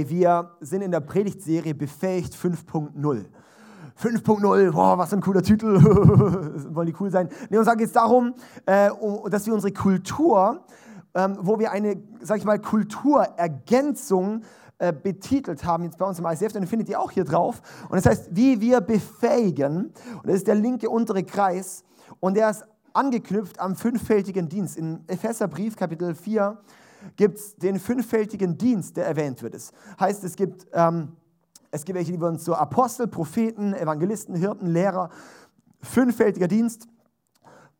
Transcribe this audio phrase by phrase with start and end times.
[0.00, 2.94] Hey, wir sind in der Predigtserie Befähigt 5.0.
[4.02, 5.74] 5.0, wow, was ein cooler Titel,
[6.74, 7.28] wollen die cool sein.
[7.50, 8.32] Nee, und geht es darum,
[8.64, 8.88] äh,
[9.28, 10.64] dass wir unsere Kultur,
[11.14, 14.40] ähm, wo wir eine, sag ich mal, Kulturergänzung
[14.78, 17.60] äh, betitelt haben, jetzt bei uns im ICF, dann findet ihr auch hier drauf.
[17.90, 21.84] Und das heißt, wie wir befähigen, und das ist der linke untere Kreis,
[22.20, 22.64] und der ist
[22.94, 24.78] angeknüpft am fünffältigen Dienst.
[24.78, 26.56] In Epheserbrief, Kapitel 4,
[27.16, 29.54] gibt es den fünffältigen Dienst, der erwähnt wird.
[29.54, 31.16] Das heißt, es gibt, ähm,
[31.70, 35.10] es gibt welche, die wurden zu Apostel, Propheten, Evangelisten, Hirten, Lehrer.
[35.82, 36.88] Fünffältiger Dienst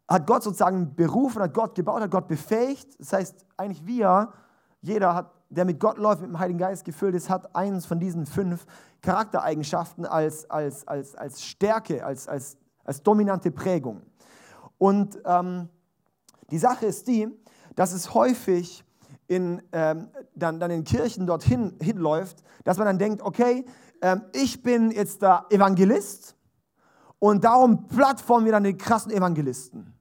[0.09, 2.99] hat Gott sozusagen berufen, hat Gott gebaut, hat Gott befähigt.
[2.99, 4.33] Das heißt, eigentlich wir,
[4.81, 8.01] jeder, hat, der mit Gott läuft, mit dem Heiligen Geist gefüllt ist, hat eines von
[8.01, 8.67] diesen fünf
[9.03, 14.03] Charaktereigenschaften als, als, als, als Stärke, als, als, als dominante Prägung.
[14.79, 15.69] Und ähm,
[16.51, 17.29] die Sache ist die,
[17.77, 18.85] dass es häufig
[19.31, 23.65] in, ähm, dann, dann in Kirchen dorthin hinläuft, dass man dann denkt, okay,
[24.03, 26.35] ähm, ich bin jetzt der Evangelist
[27.21, 29.95] und darum plattformen wir dann den krassen Evangelisten.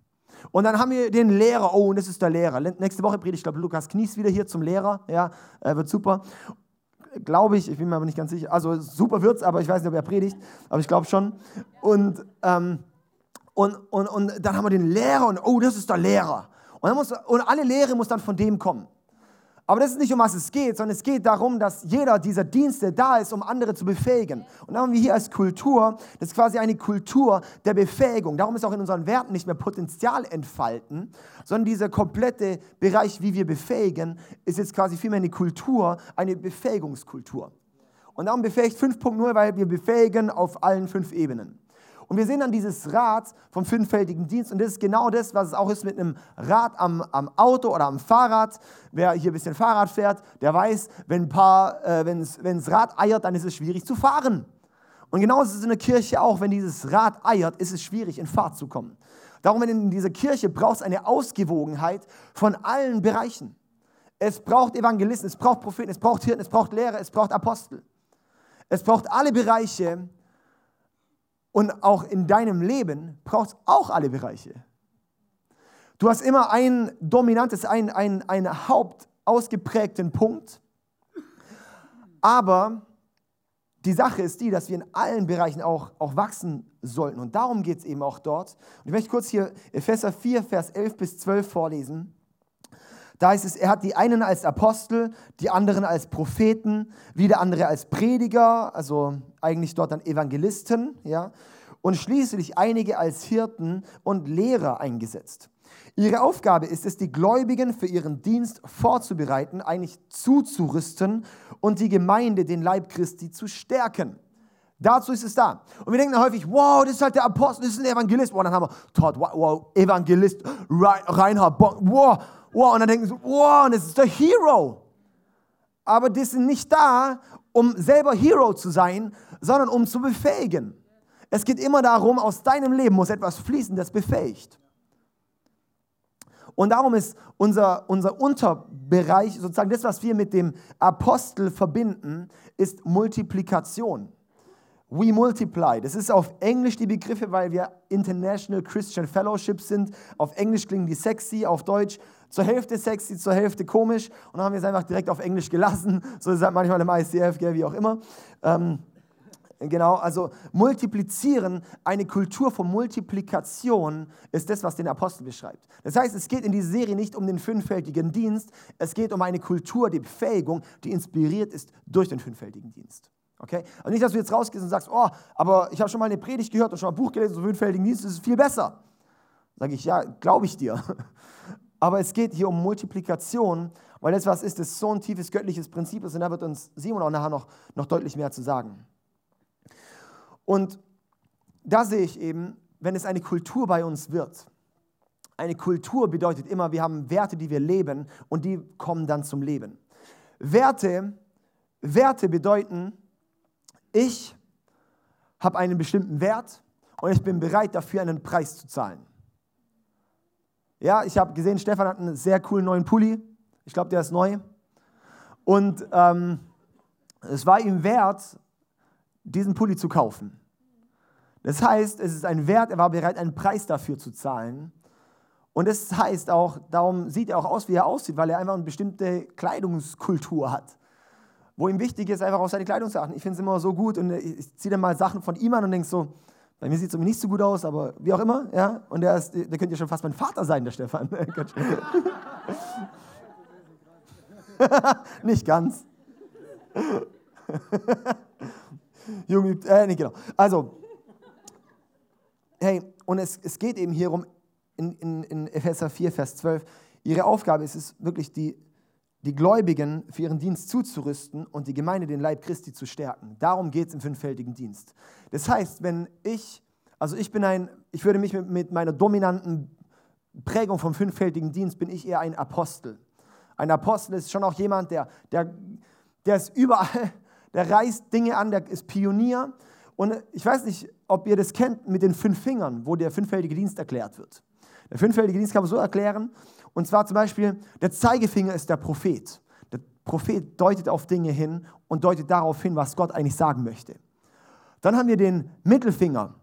[0.50, 2.59] Und dann haben wir den Lehrer, oh, und das ist der Lehrer.
[2.59, 6.23] Nächste Woche predigt, ich glaube, Lukas Knies wieder hier zum Lehrer, ja, äh, wird super.
[7.23, 8.52] Glaube ich, ich bin mir aber nicht ganz sicher.
[8.52, 10.38] Also super wird's, aber ich weiß nicht, ob er predigt,
[10.69, 11.33] aber ich glaube schon.
[11.81, 12.80] Und, ähm,
[13.53, 16.50] und, und, und dann haben wir den Lehrer und oh, das ist der Lehrer.
[16.80, 18.88] Und, muss, und alle Lehre muss dann von dem kommen.
[19.70, 22.44] Aber das ist nicht, um was es geht, sondern es geht darum, dass jeder dieser
[22.44, 24.44] Dienste da ist, um andere zu befähigen.
[24.66, 28.36] Und da haben wir hier als Kultur, das ist quasi eine Kultur der Befähigung.
[28.36, 31.12] Darum ist auch in unseren Werten nicht mehr Potenzial entfalten,
[31.45, 37.52] sondern dieser komplette Bereich, wie wir befähigen, ist jetzt quasi vielmehr eine Kultur, eine Befähigungskultur.
[38.16, 41.59] Und darum befähigt 5.0, weil wir befähigen auf allen fünf Ebenen.
[42.09, 44.52] Und wir sehen dann dieses Rad vom fünffältigen Dienst.
[44.52, 47.74] Und das ist genau das, was es auch ist mit einem Rad am, am Auto
[47.74, 48.59] oder am Fahrrad.
[48.92, 52.25] Wer hier ein bisschen Fahrrad fährt, der weiß, wenn äh,
[52.56, 54.46] das Rad eiert, dann ist es schwierig zu fahren.
[55.12, 58.18] Und genauso ist es in der Kirche auch, wenn dieses Rad eiert, ist es schwierig,
[58.18, 58.98] in Fahrt zu kommen.
[59.44, 63.56] Darum, in dieser Kirche braucht es eine Ausgewogenheit von allen Bereichen.
[64.18, 67.84] Es braucht Evangelisten, es braucht Propheten, es braucht Hirten, es braucht Lehrer, es braucht Apostel.
[68.68, 70.09] Es braucht alle Bereiche,
[71.52, 74.64] und auch in deinem Leben braucht es auch alle Bereiche.
[75.98, 80.62] Du hast immer ein dominantes, ein, ein, einen hauptausgeprägten Punkt.
[82.22, 82.86] Aber
[83.86, 87.20] die Sache ist die, dass wir in allen Bereichen auch, auch wachsen sollten.
[87.20, 88.56] Und darum geht es eben auch dort.
[88.80, 92.14] Und ich möchte kurz hier Epheser 4, Vers 11 bis 12 vorlesen.
[93.19, 97.68] Da heißt es, er hat die einen als Apostel, die anderen als Propheten, wieder andere
[97.68, 101.31] als Prediger, also eigentlich dort dann Evangelisten, ja,
[101.81, 105.50] und schließlich einige als Hirten und Lehrer eingesetzt.
[105.96, 111.25] Ihre Aufgabe ist es, die Gläubigen für ihren Dienst vorzubereiten, eigentlich zuzurüsten
[111.59, 114.18] und die Gemeinde, den Leib Christi, zu stärken.
[114.80, 115.62] Dazu ist es da.
[115.84, 118.34] Und wir denken häufig, wow, das ist halt der Apostel, das ist ein Evangelist.
[118.34, 122.18] Wow, dann haben wir Todd, wow, wow Evangelist, Reinhard Bonk, wow,
[122.52, 122.74] wow.
[122.74, 124.82] Und dann denken sie, wow, das ist der Hero.
[125.86, 127.20] Aber die sind nicht da,
[127.52, 130.74] um selber Hero zu sein, sondern um zu befähigen.
[131.30, 134.60] Es geht immer darum, aus deinem Leben muss etwas fließen, das befähigt.
[136.56, 142.28] Und darum ist unser, unser Unterbereich, sozusagen das, was wir mit dem Apostel verbinden,
[142.58, 144.12] ist Multiplikation.
[144.89, 145.79] We multiply.
[145.79, 149.91] Das ist auf Englisch die Begriffe, weil wir International Christian Fellowship sind.
[150.17, 154.09] Auf Englisch klingen die sexy, auf Deutsch zur Hälfte sexy, zur Hälfte komisch.
[154.31, 156.01] Und dann haben wir es einfach direkt auf Englisch gelassen.
[156.19, 158.00] So ist es halt manchmal im ICF, gell, wie auch immer.
[158.44, 158.79] Ähm,
[159.61, 165.67] Genau, also multiplizieren, eine Kultur von Multiplikation ist das, was den Apostel beschreibt.
[165.83, 169.21] Das heißt, es geht in dieser Serie nicht um den fünffältigen Dienst, es geht um
[169.21, 173.12] eine Kultur, die Befähigung, die inspiriert ist durch den fünffältigen Dienst.
[173.39, 173.63] Okay?
[173.83, 176.18] Und nicht, dass du jetzt rausgehst und sagst, oh, aber ich habe schon mal eine
[176.18, 178.83] Predigt gehört und schon mal ein Buch gelesen zum fünffältigen Dienst, das ist viel besser.
[179.57, 180.81] Sage ich, ja, glaube ich dir.
[181.81, 183.71] Aber es geht hier um Multiplikation,
[184.01, 186.71] weil das was ist, das so ein tiefes göttliches Prinzip ist und da wird uns
[186.75, 188.86] Simon auch nachher noch, noch deutlich mehr zu sagen.
[190.44, 190.77] Und
[191.63, 194.45] da sehe ich eben, wenn es eine Kultur bei uns wird,
[195.38, 199.42] eine Kultur bedeutet immer, wir haben Werte, die wir leben und die kommen dann zum
[199.42, 199.77] Leben.
[200.39, 201.13] Werte,
[201.81, 202.94] Werte bedeuten,
[203.91, 204.36] ich
[205.39, 206.62] habe einen bestimmten Wert
[207.01, 209.06] und ich bin bereit dafür einen Preis zu zahlen.
[210.80, 213.21] Ja, ich habe gesehen, Stefan hat einen sehr coolen neuen Pulli.
[213.65, 214.39] Ich glaube, der ist neu.
[215.44, 216.39] Und ähm,
[217.21, 218.39] es war ihm wert,
[219.24, 220.39] diesen Pulli zu kaufen.
[221.44, 224.71] Das heißt, es ist ein Wert, er war bereit, einen Preis dafür zu zahlen.
[225.53, 228.53] Und das heißt auch, darum sieht er auch aus, wie er aussieht, weil er einfach
[228.53, 230.77] eine bestimmte Kleidungskultur hat.
[231.59, 233.13] Wo ihm wichtig ist, einfach auf seine Kleidung zu achten.
[233.17, 235.65] Ich finde es immer so gut und ich ziehe dann mal Sachen von ihm an
[235.65, 236.07] und denke so,
[236.57, 238.83] bei mir sieht es nicht so gut aus, aber wie auch immer, ja.
[238.88, 241.09] Und der, ist, der könnte ja schon fast mein Vater sein, der Stefan.
[245.23, 245.83] nicht ganz.
[249.27, 250.13] Junge, äh, nicht genau.
[250.38, 250.79] Also,
[252.61, 254.25] hey, und es, es geht eben hier um,
[254.77, 256.63] in, in, in Epheser 4, Vers 12,
[257.03, 258.56] ihre Aufgabe ist es wirklich, die,
[259.24, 263.36] die Gläubigen für ihren Dienst zuzurüsten und die Gemeinde, den Leib Christi zu stärken.
[263.39, 264.94] Darum geht es im fünffältigen Dienst.
[265.31, 266.63] Das heißt, wenn ich,
[267.00, 269.75] also ich bin ein, ich würde mich mit, mit meiner dominanten
[270.45, 272.98] Prägung vom fünffältigen Dienst, bin ich eher ein Apostel.
[273.57, 275.54] Ein Apostel ist schon auch jemand, der, der,
[276.25, 277.12] der ist überall,
[277.54, 279.51] der reißt Dinge an, der ist Pionier.
[279.98, 283.54] Und ich weiß nicht, ob ihr das kennt mit den fünf Fingern, wo der fünffältige
[283.54, 284.42] Dienst erklärt wird.
[284.89, 286.31] Der fünffältige Dienst kann man so erklären,
[286.80, 289.42] und zwar zum Beispiel, der Zeigefinger ist der Prophet.
[289.70, 293.96] Der Prophet deutet auf Dinge hin und deutet darauf hin, was Gott eigentlich sagen möchte.
[294.80, 296.36] Dann haben wir den Mittelfinger.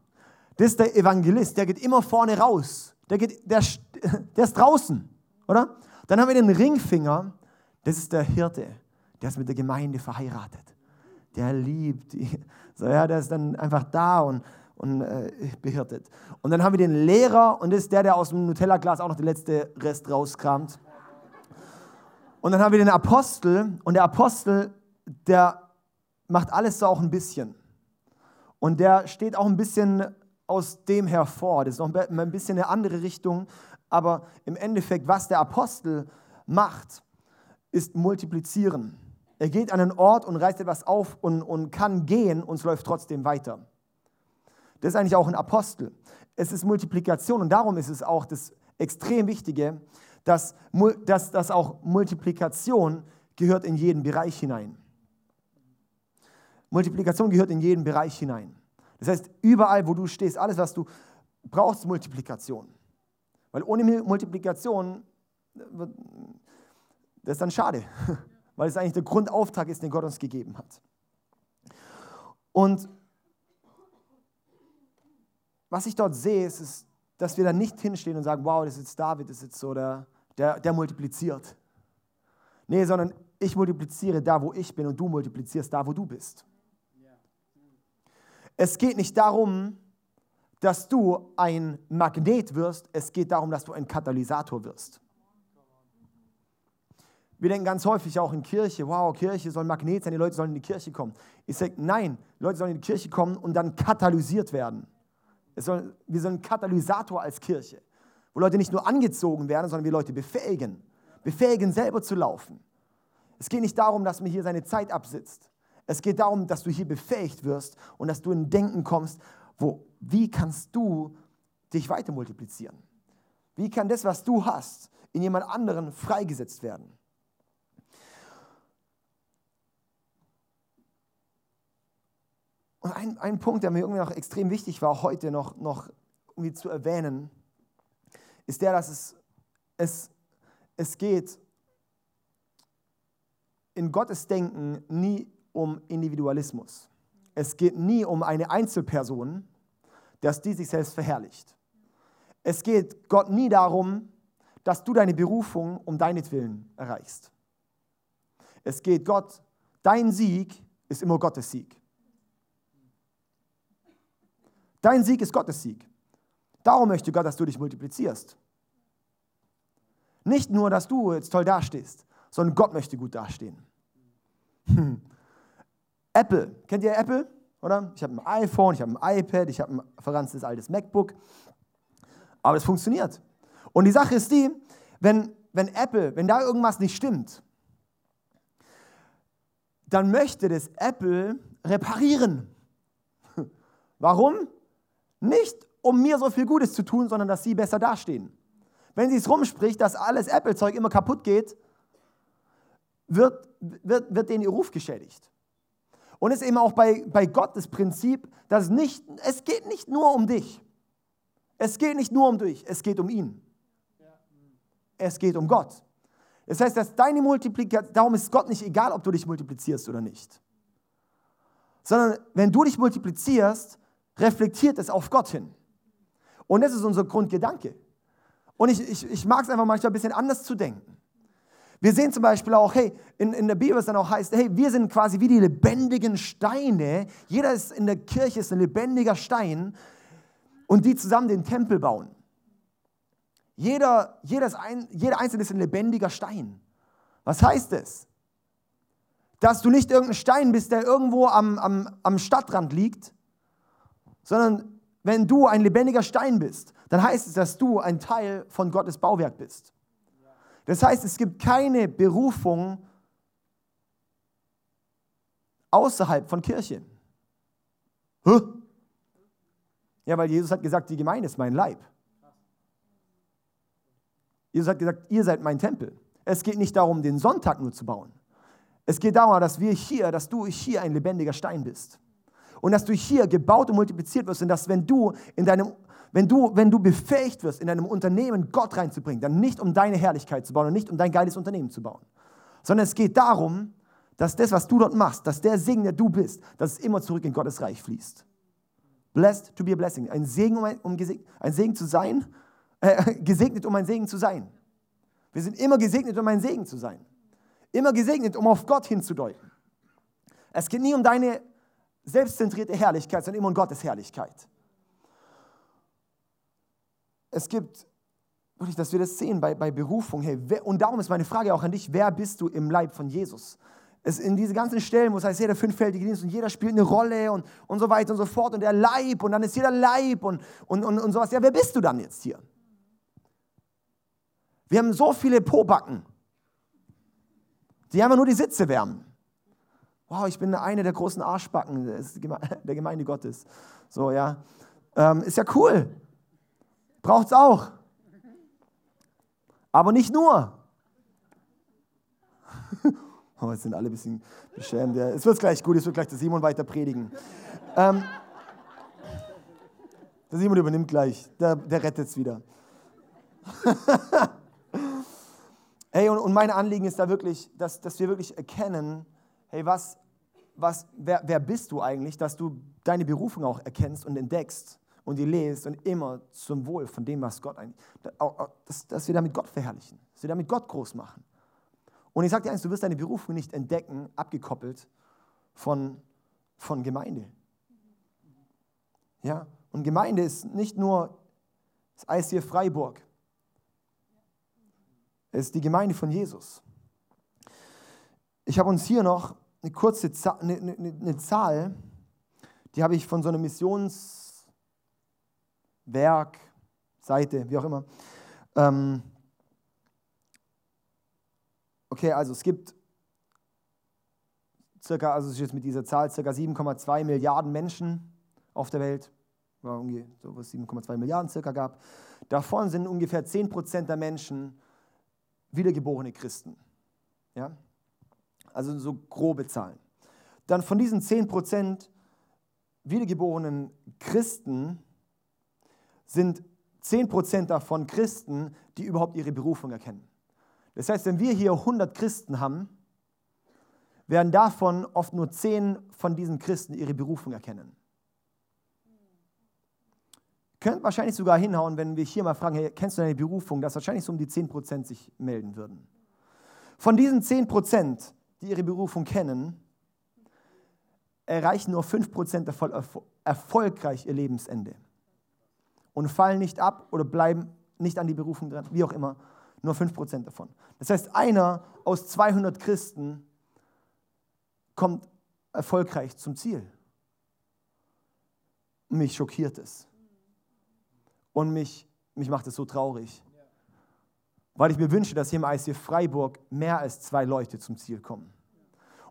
[0.58, 2.94] Das ist der Evangelist, der geht immer vorne raus.
[3.08, 3.62] Der, geht, der,
[4.36, 5.08] der ist draußen,
[5.48, 5.74] oder?
[6.06, 7.32] Dann haben wir den Ringfinger.
[7.82, 8.66] Das ist der Hirte.
[9.22, 10.76] Der ist mit der Gemeinde verheiratet.
[11.34, 12.28] Der liebt die.
[12.78, 14.42] So, ja, der ist dann einfach da und
[14.76, 15.32] und äh,
[15.62, 16.08] behirtet.
[16.42, 19.08] Und dann haben wir den Lehrer und das ist der, der aus dem Nutella-Glas auch
[19.08, 20.78] noch den letzten Rest rauskramt.
[22.40, 24.72] Und dann haben wir den Apostel und der Apostel,
[25.26, 25.62] der
[26.28, 27.54] macht alles so auch ein bisschen.
[28.58, 30.14] Und der steht auch ein bisschen
[30.46, 31.64] aus dem hervor.
[31.64, 33.46] Das ist noch ein bisschen eine andere Richtung.
[33.88, 36.06] Aber im Endeffekt, was der Apostel
[36.46, 37.02] macht,
[37.70, 38.96] ist multiplizieren.
[39.38, 42.64] Er geht an einen Ort und reißt etwas auf und, und kann gehen und es
[42.64, 43.58] läuft trotzdem weiter.
[44.80, 45.92] Das ist eigentlich auch ein Apostel.
[46.36, 49.80] Es ist Multiplikation und darum ist es auch das extrem Wichtige,
[50.24, 50.54] dass,
[51.04, 53.04] dass, dass auch Multiplikation
[53.36, 54.76] gehört in jeden Bereich hinein.
[56.70, 58.54] Multiplikation gehört in jeden Bereich hinein.
[58.98, 60.84] Das heißt, überall, wo du stehst, alles, was du
[61.44, 62.68] brauchst, Multiplikation.
[63.52, 65.02] Weil ohne Multiplikation,
[67.22, 67.84] das ist dann schade,
[68.56, 70.80] weil es eigentlich der Grundauftrag ist, den Gott uns gegeben hat.
[72.52, 72.88] Und
[75.76, 76.86] was ich dort sehe, ist, ist,
[77.18, 79.58] dass wir dann nicht hinstehen und sagen, wow, das ist jetzt David, das ist jetzt
[79.58, 80.06] so der,
[80.38, 81.54] der, der multipliziert.
[82.66, 86.46] Nee, sondern ich multipliziere da, wo ich bin und du multiplizierst da, wo du bist.
[88.56, 89.76] Es geht nicht darum,
[90.60, 94.98] dass du ein Magnet wirst, es geht darum, dass du ein Katalysator wirst.
[97.38, 100.36] Wir denken ganz häufig auch in Kirche, wow, Kirche soll ein Magnet sein, die Leute
[100.36, 101.12] sollen in die Kirche kommen.
[101.44, 104.86] Ich sage, nein, Leute sollen in die Kirche kommen und dann katalysiert werden.
[105.56, 107.82] Soll, wir sind ein Katalysator als Kirche,
[108.34, 110.82] wo Leute nicht nur angezogen werden, sondern wir Leute befähigen.
[111.24, 112.60] Befähigen, selber zu laufen.
[113.38, 115.50] Es geht nicht darum, dass man hier seine Zeit absitzt.
[115.86, 119.20] Es geht darum, dass du hier befähigt wirst und dass du in Denken kommst,
[119.58, 121.16] wo, wie kannst du
[121.72, 122.76] dich weiter multiplizieren?
[123.54, 126.98] Wie kann das, was du hast, in jemand anderen freigesetzt werden?
[132.80, 135.88] Und ein, ein Punkt, der mir irgendwie noch extrem wichtig war, heute noch, noch
[136.30, 137.30] irgendwie zu erwähnen,
[138.46, 139.16] ist der, dass es,
[139.76, 140.10] es,
[140.76, 141.38] es geht
[143.74, 146.88] in Gottes Denken nie um Individualismus.
[147.34, 149.46] Es geht nie um eine Einzelperson,
[150.20, 151.54] dass die sich selbst verherrlicht.
[152.42, 154.08] Es geht Gott nie darum,
[154.64, 157.30] dass du deine Berufung um deinetwillen erreichst.
[158.64, 159.42] Es geht Gott,
[159.82, 161.76] dein Sieg ist immer Gottes Sieg.
[164.80, 165.88] Dein Sieg ist Gottes Sieg.
[166.62, 168.36] Darum möchte Gott, dass du dich multiplizierst.
[170.24, 173.56] Nicht nur, dass du jetzt toll dastehst, sondern Gott möchte gut dastehen.
[174.66, 175.00] Hm.
[176.12, 177.28] Apple, kennt ihr Apple?
[177.60, 177.92] Oder?
[177.94, 181.14] Ich habe ein iPhone, ich habe ein iPad, ich habe ein verranztes altes MacBook.
[182.42, 183.20] Aber es funktioniert.
[183.72, 184.50] Und die Sache ist die,
[185.00, 187.42] wenn, wenn Apple, wenn da irgendwas nicht stimmt,
[189.86, 192.48] dann möchte das Apple reparieren.
[193.98, 194.48] Warum?
[195.20, 198.36] Nicht, um mir so viel Gutes zu tun, sondern dass sie besser dastehen.
[198.94, 201.56] Wenn sie es rumspricht, dass alles Apple-Zeug immer kaputt geht,
[203.08, 205.30] wird, wird, wird denen ihr Ruf geschädigt.
[206.18, 209.88] Und es ist eben auch bei, bei Gott das Prinzip, dass nicht, es geht nicht
[209.88, 210.60] nur um dich.
[211.58, 213.40] Es geht nicht nur um dich, es geht um ihn.
[214.98, 215.82] Es geht um Gott.
[216.46, 220.00] Das heißt, dass deine Multiplikation, darum ist Gott nicht egal, ob du dich multiplizierst oder
[220.00, 220.40] nicht.
[221.82, 223.78] Sondern wenn du dich multiplizierst,
[224.18, 225.52] reflektiert es auf Gott hin.
[226.46, 227.74] Und das ist unser Grundgedanke.
[228.56, 230.96] Und ich, ich, ich mag es einfach manchmal ein bisschen anders zu denken.
[231.80, 234.48] Wir sehen zum Beispiel auch, hey, in, in der Bibel es dann auch heißt, hey,
[234.56, 237.06] wir sind quasi wie die lebendigen Steine.
[237.28, 239.76] Jeder ist in der Kirche ist ein lebendiger Stein
[240.66, 242.08] und die zusammen den Tempel bauen.
[243.56, 246.60] Jeder, jeder, ein, jeder Einzelne ist ein lebendiger Stein.
[247.24, 248.06] Was heißt es?
[249.40, 253.12] Dass du nicht irgendein Stein bist, der irgendwo am, am, am Stadtrand liegt,
[254.26, 258.72] sondern wenn du ein lebendiger Stein bist, dann heißt es, dass du ein Teil von
[258.72, 259.72] Gottes Bauwerk bist.
[260.64, 262.84] Das heißt, es gibt keine Berufung
[265.70, 266.82] außerhalb von Kirche.
[268.24, 268.40] Huh?
[270.04, 271.78] Ja, weil Jesus hat gesagt, die Gemeinde ist mein Leib.
[274.50, 275.96] Jesus hat gesagt, ihr seid mein Tempel.
[276.24, 278.12] Es geht nicht darum, den Sonntag nur zu bauen.
[278.86, 282.00] Es geht darum, dass wir hier, dass du hier ein lebendiger Stein bist.
[282.60, 285.72] Und dass du hier gebaut und multipliziert wirst und dass wenn du in deinem
[286.12, 289.98] wenn du, wenn du befähigt wirst, in deinem Unternehmen Gott reinzubringen, dann nicht um deine
[289.98, 292.00] Herrlichkeit zu bauen und nicht um dein geiles Unternehmen zu bauen,
[292.62, 293.74] sondern es geht darum,
[294.16, 297.02] dass das, was du dort machst, dass der Segen, der du bist, dass es immer
[297.02, 298.24] zurück in Gottes Reich fließt.
[299.12, 300.08] Blessed to be a blessing.
[300.08, 300.96] Ein Segen, um ein, um
[301.40, 302.24] ein Segen zu sein,
[302.80, 304.48] äh, gesegnet, um ein Segen zu sein.
[305.32, 307.04] Wir sind immer gesegnet, um ein Segen zu sein.
[307.72, 309.50] Immer gesegnet, um auf Gott hinzudeuten.
[310.52, 311.42] Es geht nie um deine
[312.06, 314.48] selbstzentrierte Herrlichkeit, sondern immer um Gottes Herrlichkeit.
[317.30, 317.86] Es gibt,
[318.56, 320.22] wirklich, dass wir das sehen bei, bei Berufung.
[320.22, 322.94] Hey, wer, und darum ist meine Frage auch an dich, wer bist du im Leib
[322.94, 323.58] von Jesus?
[324.02, 326.82] Es in diese ganzen Stellen, wo es heißt, jeder fünffältige Dienst und jeder spielt eine
[326.82, 329.72] Rolle und, und so weiter und so fort und der Leib und dann ist jeder
[329.72, 331.32] Leib und, und, und, und sowas.
[331.32, 332.38] Ja, wer bist du dann jetzt hier?
[334.68, 336.04] Wir haben so viele Pobacken,
[337.92, 339.05] die einfach nur die Sitze wärmen.
[340.08, 341.84] Wow, ich bin eine der großen Arschbacken
[342.64, 343.44] der Gemeinde Gottes.
[343.88, 344.36] So, ja.
[344.94, 345.88] Ähm, ist ja cool.
[347.02, 347.70] Braucht es auch.
[349.72, 350.52] Aber nicht nur.
[353.40, 354.22] oh, jetzt sind alle ein bisschen
[354.54, 354.96] beschämt.
[354.96, 357.10] Es wird gleich gut, es wird gleich der Simon weiter predigen.
[357.76, 358.02] Ähm,
[360.30, 362.40] der Simon übernimmt gleich, der, der rettet es wieder.
[365.90, 369.04] hey, und, und mein Anliegen ist da wirklich, dass, dass wir wirklich erkennen,
[369.48, 369.98] hey, was,
[370.56, 375.18] was, wer, wer bist du eigentlich, dass du deine Berufung auch erkennst und entdeckst und
[375.18, 377.76] ihr lest und immer zum Wohl von dem, was Gott eigentlich,
[378.64, 381.24] dass, dass wir damit Gott verherrlichen, dass wir damit Gott groß machen.
[382.12, 384.88] Und ich sage dir eins, du wirst deine Berufung nicht entdecken, abgekoppelt
[385.52, 386.00] von,
[386.56, 387.30] von Gemeinde.
[389.22, 391.18] Ja, und Gemeinde ist nicht nur
[391.96, 393.00] das ICF Freiburg.
[395.30, 396.62] Es ist die Gemeinde von Jesus.
[398.46, 401.74] Ich habe uns hier noch eine kurze Zahl, eine, eine, eine Zahl
[402.74, 404.26] die habe ich von so einem Missions-
[405.86, 406.38] Werk,
[407.00, 407.84] Seite, wie auch immer.
[408.56, 409.00] Ähm
[411.88, 412.74] okay, also es gibt
[414.82, 418.12] circa, also jetzt mit dieser Zahl, circa 7,2 Milliarden Menschen
[418.52, 419.12] auf der Welt,
[419.62, 421.80] war irgendwie so was 7,2 Milliarden circa gab.
[422.28, 424.60] Davon sind ungefähr 10 Prozent der Menschen
[425.52, 426.56] wiedergeborene Christen.
[427.34, 427.56] Ja?
[428.56, 429.78] Also so grobe Zahlen.
[430.46, 431.90] Dann von diesen 10 Prozent
[432.84, 434.78] wiedergeborenen Christen
[436.06, 436.42] sind
[436.82, 440.08] 10% davon Christen, die überhaupt ihre Berufung erkennen.
[440.74, 442.70] Das heißt, wenn wir hier 100 Christen haben,
[444.06, 447.76] werden davon oft nur 10 von diesen Christen ihre Berufung erkennen.
[450.60, 453.74] Könnt wahrscheinlich sogar hinhauen, wenn wir hier mal fragen, hey, kennst du deine Berufung, dass
[453.74, 455.86] wahrscheinlich so um die 10% sich melden würden.
[456.78, 459.60] Von diesen 10%, die ihre Berufung kennen,
[461.26, 464.74] erreichen nur 5% erfolgreich ihr Lebensende
[465.94, 469.16] und fallen nicht ab oder bleiben nicht an die Berufung dran, wie auch immer,
[469.62, 470.48] nur 5% davon.
[470.78, 473.26] Das heißt, einer aus 200 Christen
[474.74, 475.08] kommt
[475.52, 476.70] erfolgreich zum Ziel.
[478.88, 479.88] Mich schockiert es.
[481.32, 483.22] Und mich, mich macht es so traurig.
[484.56, 488.00] Weil ich mir wünsche, dass hier im ICF Freiburg mehr als zwei Leute zum Ziel
[488.00, 488.32] kommen.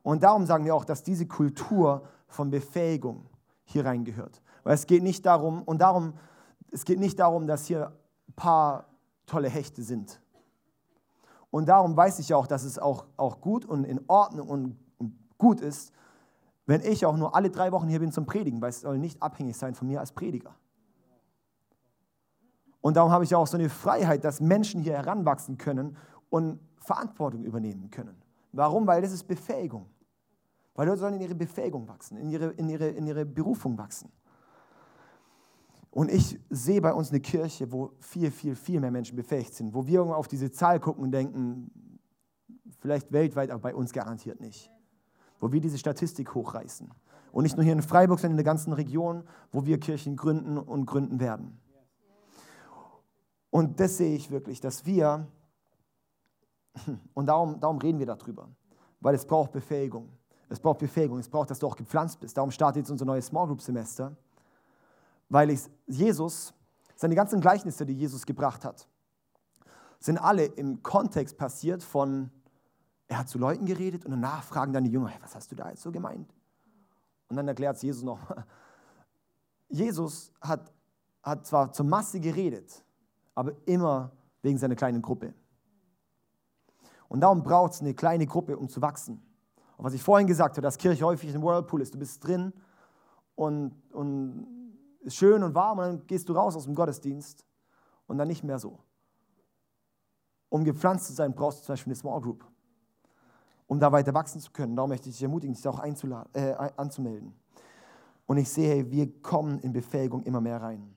[0.02, 3.26] Und darum sagen wir auch, dass diese Kultur von Befähigung
[3.64, 4.42] hier reingehört.
[4.64, 6.14] Weil es geht nicht darum, und darum
[6.72, 7.94] es geht nicht darum, dass hier
[8.28, 8.86] ein paar
[9.26, 10.20] tolle Hechte sind.
[11.50, 15.18] Und darum weiß ich auch, dass es auch, auch gut und in Ordnung und, und
[15.38, 15.94] gut ist,
[16.66, 19.22] wenn ich auch nur alle drei Wochen hier bin zum Predigen, weil es soll nicht
[19.22, 20.54] abhängig sein von mir als Prediger.
[22.86, 25.98] Und darum habe ich auch so eine Freiheit, dass Menschen hier heranwachsen können
[26.30, 28.16] und Verantwortung übernehmen können.
[28.52, 28.86] Warum?
[28.86, 29.88] Weil das ist Befähigung.
[30.76, 34.12] Weil Leute sollen in ihre Befähigung wachsen, in ihre, in ihre, in ihre Berufung wachsen.
[35.90, 39.74] Und ich sehe bei uns eine Kirche, wo viel, viel, viel mehr Menschen befähigt sind,
[39.74, 41.72] wo wir auf diese Zahl gucken und denken,
[42.82, 44.70] vielleicht weltweit, aber bei uns garantiert nicht.
[45.40, 46.92] Wo wir diese Statistik hochreißen.
[47.32, 50.60] Und nicht nur hier in Freiburg, sondern in der ganzen Region, wo wir Kirchen gründen
[50.60, 51.60] und gründen werden.
[53.56, 55.26] Und das sehe ich wirklich, dass wir,
[57.14, 58.50] und darum, darum reden wir darüber,
[59.00, 60.10] weil es braucht Befähigung.
[60.50, 62.36] Es braucht Befähigung, es braucht, dass du auch gepflanzt bist.
[62.36, 64.14] Darum startet jetzt unser neues Small Group Semester,
[65.30, 66.54] weil ich, Jesus,
[66.98, 68.90] seine ganzen Gleichnisse, die Jesus gebracht hat,
[70.00, 72.32] sind alle im Kontext passiert von,
[73.08, 75.56] er hat zu Leuten geredet und danach fragen dann die Jünger, hey, was hast du
[75.56, 76.30] da jetzt so gemeint?
[77.30, 78.20] Und dann erklärt es Jesus noch.
[79.70, 80.74] Jesus hat,
[81.24, 82.82] hat zwar zur Masse geredet,
[83.36, 84.12] aber immer
[84.42, 85.34] wegen seiner kleinen Gruppe.
[87.08, 89.22] Und darum braucht es eine kleine Gruppe, um zu wachsen.
[89.78, 91.94] Und was ich vorhin gesagt habe, dass Kirche häufig ein Whirlpool ist.
[91.94, 92.54] Du bist drin
[93.36, 94.48] und, und
[95.02, 97.46] ist schön und warm und dann gehst du raus aus dem Gottesdienst
[98.08, 98.80] und dann nicht mehr so.
[100.50, 102.46] Um gepflanzt zu sein, brauchst du zum Beispiel eine Small Group,
[103.68, 104.76] um da weiter wachsen zu können.
[104.76, 107.36] Darum möchte ich dich ermutigen, dich auch äh, anzumelden.
[108.26, 110.96] Und ich sehe, wir kommen in Befähigung immer mehr rein.